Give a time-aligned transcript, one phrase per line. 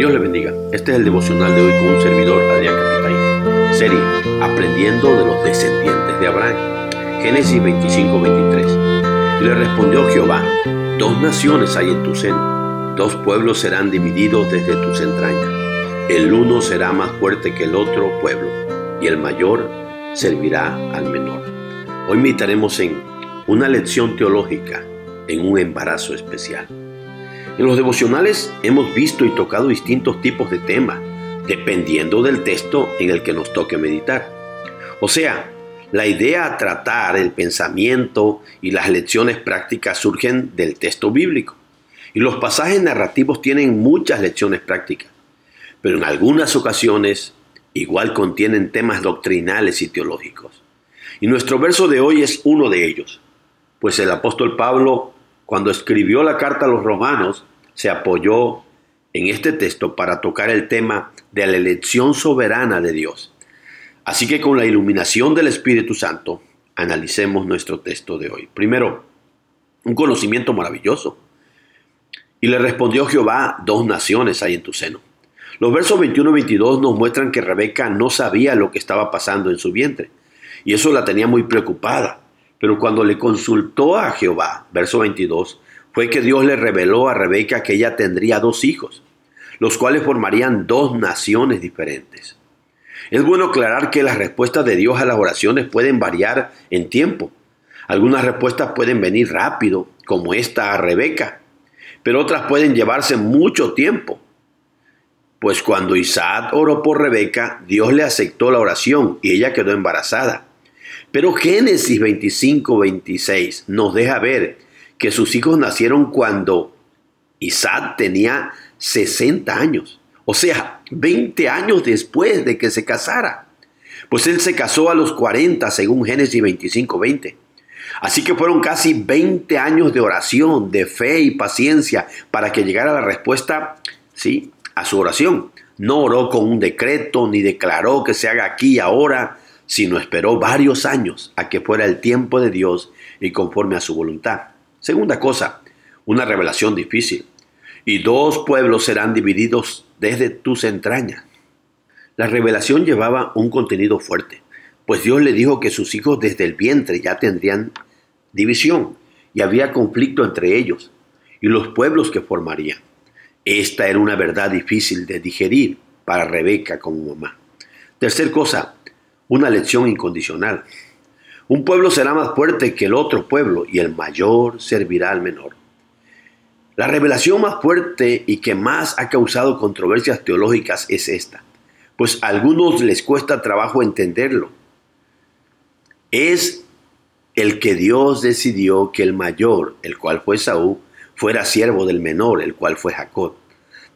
[0.00, 0.54] Dios le bendiga.
[0.72, 3.74] Este es el devocional de hoy con un servidor, Adrián Capitán.
[3.74, 3.98] Serie
[4.40, 6.90] Aprendiendo de los descendientes de Abraham.
[7.20, 8.66] Génesis 25, 23.
[9.42, 10.42] Y le respondió Jehová,
[10.98, 15.50] dos naciones hay en tu seno, dos pueblos serán divididos desde tus entrañas.
[16.08, 18.48] El uno será más fuerte que el otro pueblo,
[19.02, 19.70] y el mayor
[20.14, 21.42] servirá al menor.
[22.08, 23.02] Hoy meditaremos en
[23.46, 24.82] una lección teológica
[25.28, 26.79] en un embarazo especial.
[27.60, 30.98] En los devocionales hemos visto y tocado distintos tipos de temas,
[31.46, 34.32] dependiendo del texto en el que nos toque meditar.
[35.02, 35.52] O sea,
[35.92, 41.54] la idea a tratar, el pensamiento y las lecciones prácticas surgen del texto bíblico.
[42.14, 45.10] Y los pasajes narrativos tienen muchas lecciones prácticas,
[45.82, 47.34] pero en algunas ocasiones
[47.74, 50.62] igual contienen temas doctrinales y teológicos.
[51.20, 53.20] Y nuestro verso de hoy es uno de ellos,
[53.80, 55.12] pues el apóstol Pablo
[55.50, 57.44] cuando escribió la carta a los romanos,
[57.80, 58.58] se apoyó
[59.14, 63.32] en este texto para tocar el tema de la elección soberana de Dios.
[64.04, 66.42] Así que con la iluminación del Espíritu Santo,
[66.76, 68.50] analicemos nuestro texto de hoy.
[68.52, 69.06] Primero,
[69.84, 71.16] un conocimiento maravilloso.
[72.38, 75.00] Y le respondió Jehová, dos naciones hay en tu seno.
[75.58, 79.48] Los versos 21 y 22 nos muestran que Rebeca no sabía lo que estaba pasando
[79.48, 80.10] en su vientre.
[80.66, 82.20] Y eso la tenía muy preocupada.
[82.58, 85.60] Pero cuando le consultó a Jehová, verso 22,
[85.92, 89.02] fue que Dios le reveló a Rebeca que ella tendría dos hijos,
[89.58, 92.36] los cuales formarían dos naciones diferentes.
[93.10, 97.32] Es bueno aclarar que las respuestas de Dios a las oraciones pueden variar en tiempo.
[97.88, 101.40] Algunas respuestas pueden venir rápido, como esta a Rebeca,
[102.02, 104.20] pero otras pueden llevarse mucho tiempo.
[105.40, 110.46] Pues cuando Isaac oró por Rebeca, Dios le aceptó la oración y ella quedó embarazada.
[111.10, 114.58] Pero Génesis 25, 26 nos deja ver
[115.00, 116.76] que sus hijos nacieron cuando
[117.38, 123.46] Isaac tenía 60 años, o sea, 20 años después de que se casara.
[124.10, 127.36] Pues él se casó a los 40 según Génesis 25, 20.
[128.02, 132.92] Así que fueron casi 20 años de oración, de fe y paciencia para que llegara
[132.92, 133.76] la respuesta,
[134.12, 135.50] sí, a su oración.
[135.78, 140.38] No oró con un decreto ni declaró que se haga aquí y ahora, sino esperó
[140.38, 144.49] varios años a que fuera el tiempo de Dios y conforme a su voluntad.
[144.80, 145.60] Segunda cosa,
[146.06, 147.26] una revelación difícil.
[147.84, 151.24] Y dos pueblos serán divididos desde tus entrañas.
[152.16, 154.42] La revelación llevaba un contenido fuerte,
[154.86, 157.72] pues Dios le dijo que sus hijos desde el vientre ya tendrían
[158.32, 158.96] división
[159.32, 160.90] y había conflicto entre ellos
[161.40, 162.78] y los pueblos que formarían.
[163.44, 167.38] Esta era una verdad difícil de digerir para Rebeca como mamá.
[167.98, 168.74] Tercer cosa,
[169.28, 170.64] una lección incondicional.
[171.50, 175.56] Un pueblo será más fuerte que el otro pueblo y el mayor servirá al menor.
[176.76, 181.42] La revelación más fuerte y que más ha causado controversias teológicas es esta,
[181.96, 184.52] pues a algunos les cuesta trabajo entenderlo.
[186.12, 186.64] Es
[187.34, 190.78] el que Dios decidió que el mayor, el cual fue Saúl,
[191.16, 193.34] fuera siervo del menor, el cual fue Jacob.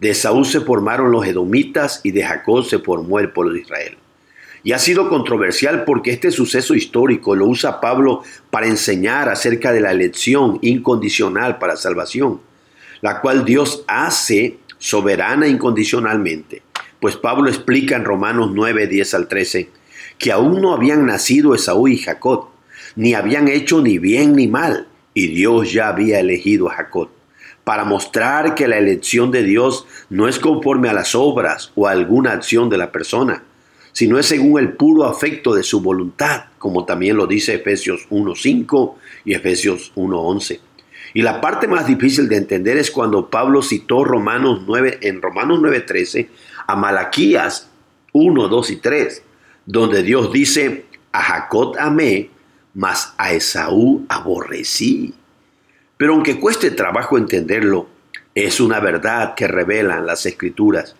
[0.00, 3.98] De Saúl se formaron los edomitas y de Jacob se formó el pueblo de Israel.
[4.64, 9.80] Y ha sido controversial porque este suceso histórico lo usa Pablo para enseñar acerca de
[9.80, 12.40] la elección incondicional para salvación,
[13.02, 16.62] la cual Dios hace soberana incondicionalmente.
[16.98, 19.68] Pues Pablo explica en Romanos 9, 10 al 13
[20.18, 22.48] que aún no habían nacido Esaú y Jacob,
[22.96, 27.10] ni habían hecho ni bien ni mal, y Dios ya había elegido a Jacob
[27.64, 31.92] para mostrar que la elección de Dios no es conforme a las obras o a
[31.92, 33.42] alguna acción de la persona,
[33.94, 38.94] sino es según el puro afecto de su voluntad, como también lo dice Efesios 1.5
[39.24, 40.58] y Efesios 1.11.
[41.14, 45.60] Y la parte más difícil de entender es cuando Pablo citó Romanos 9, en Romanos
[45.60, 46.26] 9.13
[46.66, 47.70] a Malaquías
[48.12, 49.22] 1, 2 y 3,
[49.64, 52.30] donde Dios dice, a Jacob amé,
[52.74, 55.14] mas a Esaú aborrecí.
[55.96, 57.86] Pero aunque cueste trabajo entenderlo,
[58.34, 60.96] es una verdad que revelan las escrituras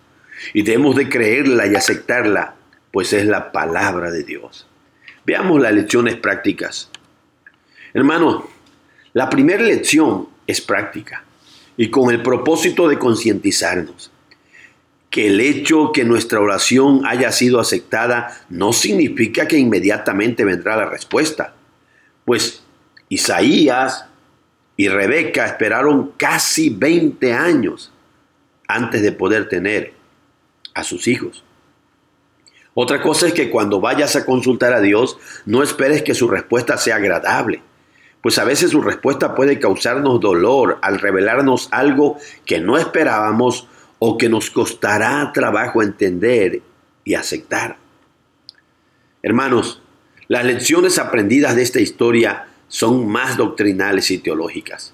[0.53, 2.55] y debemos de creerla y aceptarla
[2.95, 4.65] pues es la palabra de Dios.
[5.25, 6.89] Veamos las lecciones prácticas.
[7.93, 8.47] Hermano,
[9.11, 11.25] la primera lección es práctica
[11.75, 14.11] y con el propósito de concientizarnos
[15.09, 20.85] que el hecho que nuestra oración haya sido aceptada no significa que inmediatamente vendrá la
[20.85, 21.53] respuesta.
[22.23, 22.63] Pues
[23.09, 24.05] Isaías
[24.77, 27.91] y Rebeca esperaron casi 20 años
[28.69, 29.91] antes de poder tener
[30.73, 31.43] a sus hijos.
[32.77, 36.77] Otra cosa es que cuando vayas a consultar a Dios, no esperes que su respuesta
[36.77, 37.61] sea agradable,
[38.21, 43.69] pues a veces su respuesta puede causarnos dolor al revelarnos algo que no esperábamos
[43.99, 46.63] o que nos costará trabajo entender
[47.05, 47.77] y aceptar.
[49.23, 49.81] Hermanos,
[50.27, 54.93] las lecciones aprendidas de esta historia son más doctrinales y teológicas,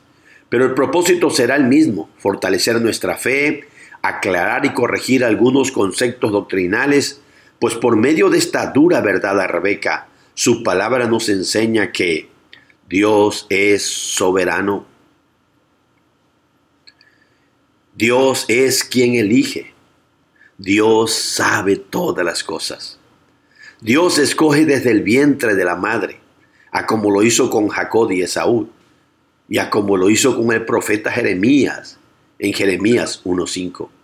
[0.49, 3.65] pero el propósito será el mismo, fortalecer nuestra fe,
[4.03, 7.21] aclarar y corregir algunos conceptos doctrinales,
[7.61, 12.27] pues por medio de esta dura verdad a Rebeca, su palabra nos enseña que
[12.89, 14.87] Dios es soberano.
[17.93, 19.75] Dios es quien elige.
[20.57, 22.97] Dios sabe todas las cosas.
[23.79, 26.19] Dios escoge desde el vientre de la madre,
[26.71, 28.71] a como lo hizo con Jacob y Esaú,
[29.47, 31.99] y a como lo hizo con el profeta Jeremías,
[32.39, 34.00] en Jeremías 1.5.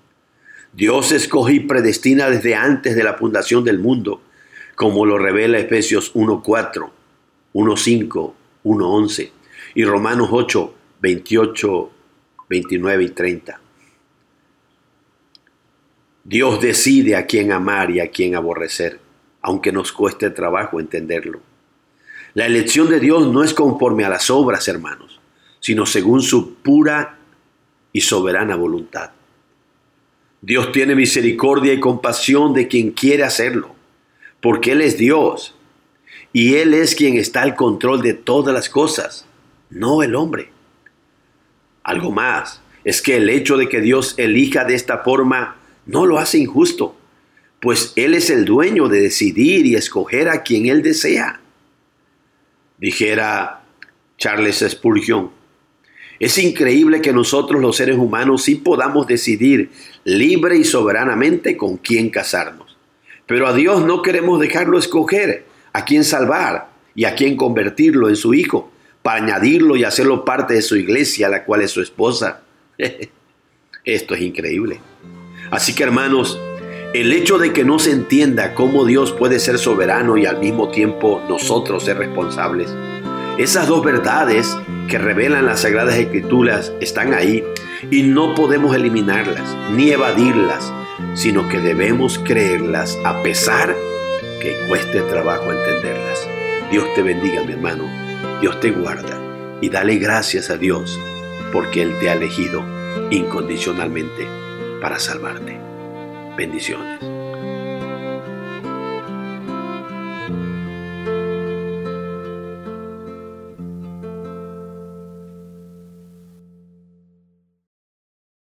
[0.73, 4.21] Dios escoge y predestina desde antes de la fundación del mundo,
[4.75, 6.89] como lo revela Efesios 1.4,
[7.53, 8.33] 1.5,
[8.63, 9.31] 1.11
[9.75, 11.91] y Romanos 8, 28,
[12.49, 13.61] 29 y 30.
[16.23, 18.99] Dios decide a quién amar y a quién aborrecer
[19.47, 21.39] aunque nos cueste trabajo entenderlo.
[22.33, 25.21] La elección de Dios no es conforme a las obras, hermanos,
[25.61, 27.17] sino según su pura
[27.93, 29.11] y soberana voluntad.
[30.41, 33.75] Dios tiene misericordia y compasión de quien quiere hacerlo,
[34.41, 35.55] porque Él es Dios
[36.31, 39.25] y Él es quien está al control de todas las cosas,
[39.69, 40.51] no el hombre.
[41.83, 46.19] Algo más, es que el hecho de que Dios elija de esta forma no lo
[46.19, 46.95] hace injusto,
[47.59, 51.41] pues Él es el dueño de decidir y escoger a quien Él desea.
[52.77, 53.63] Dijera
[54.17, 55.31] Charles Spurgeon,
[56.19, 59.71] es increíble que nosotros los seres humanos sí podamos decidir
[60.03, 62.77] libre y soberanamente con quién casarnos,
[63.25, 68.15] pero a Dios no queremos dejarlo escoger a quién salvar y a quién convertirlo en
[68.15, 68.71] su hijo,
[69.03, 72.41] para añadirlo y hacerlo parte de su iglesia, la cual es su esposa.
[73.85, 74.81] Esto es increíble.
[75.49, 76.37] Así que hermanos,
[76.93, 80.69] el hecho de que no se entienda cómo Dios puede ser soberano y al mismo
[80.69, 82.69] tiempo nosotros ser responsables,
[83.37, 84.57] esas dos verdades
[84.87, 87.43] que revelan las Sagradas Escrituras están ahí
[87.91, 90.73] y no podemos eliminarlas ni evadirlas,
[91.13, 93.75] sino que debemos creerlas a pesar
[94.41, 96.27] que cueste trabajo entenderlas.
[96.71, 97.83] Dios te bendiga, mi hermano.
[98.41, 99.19] Dios te guarda
[99.61, 100.99] y dale gracias a Dios
[101.53, 102.63] porque Él te ha elegido
[103.11, 104.27] incondicionalmente
[104.81, 105.59] para salvarte.
[106.35, 107.16] Bendiciones.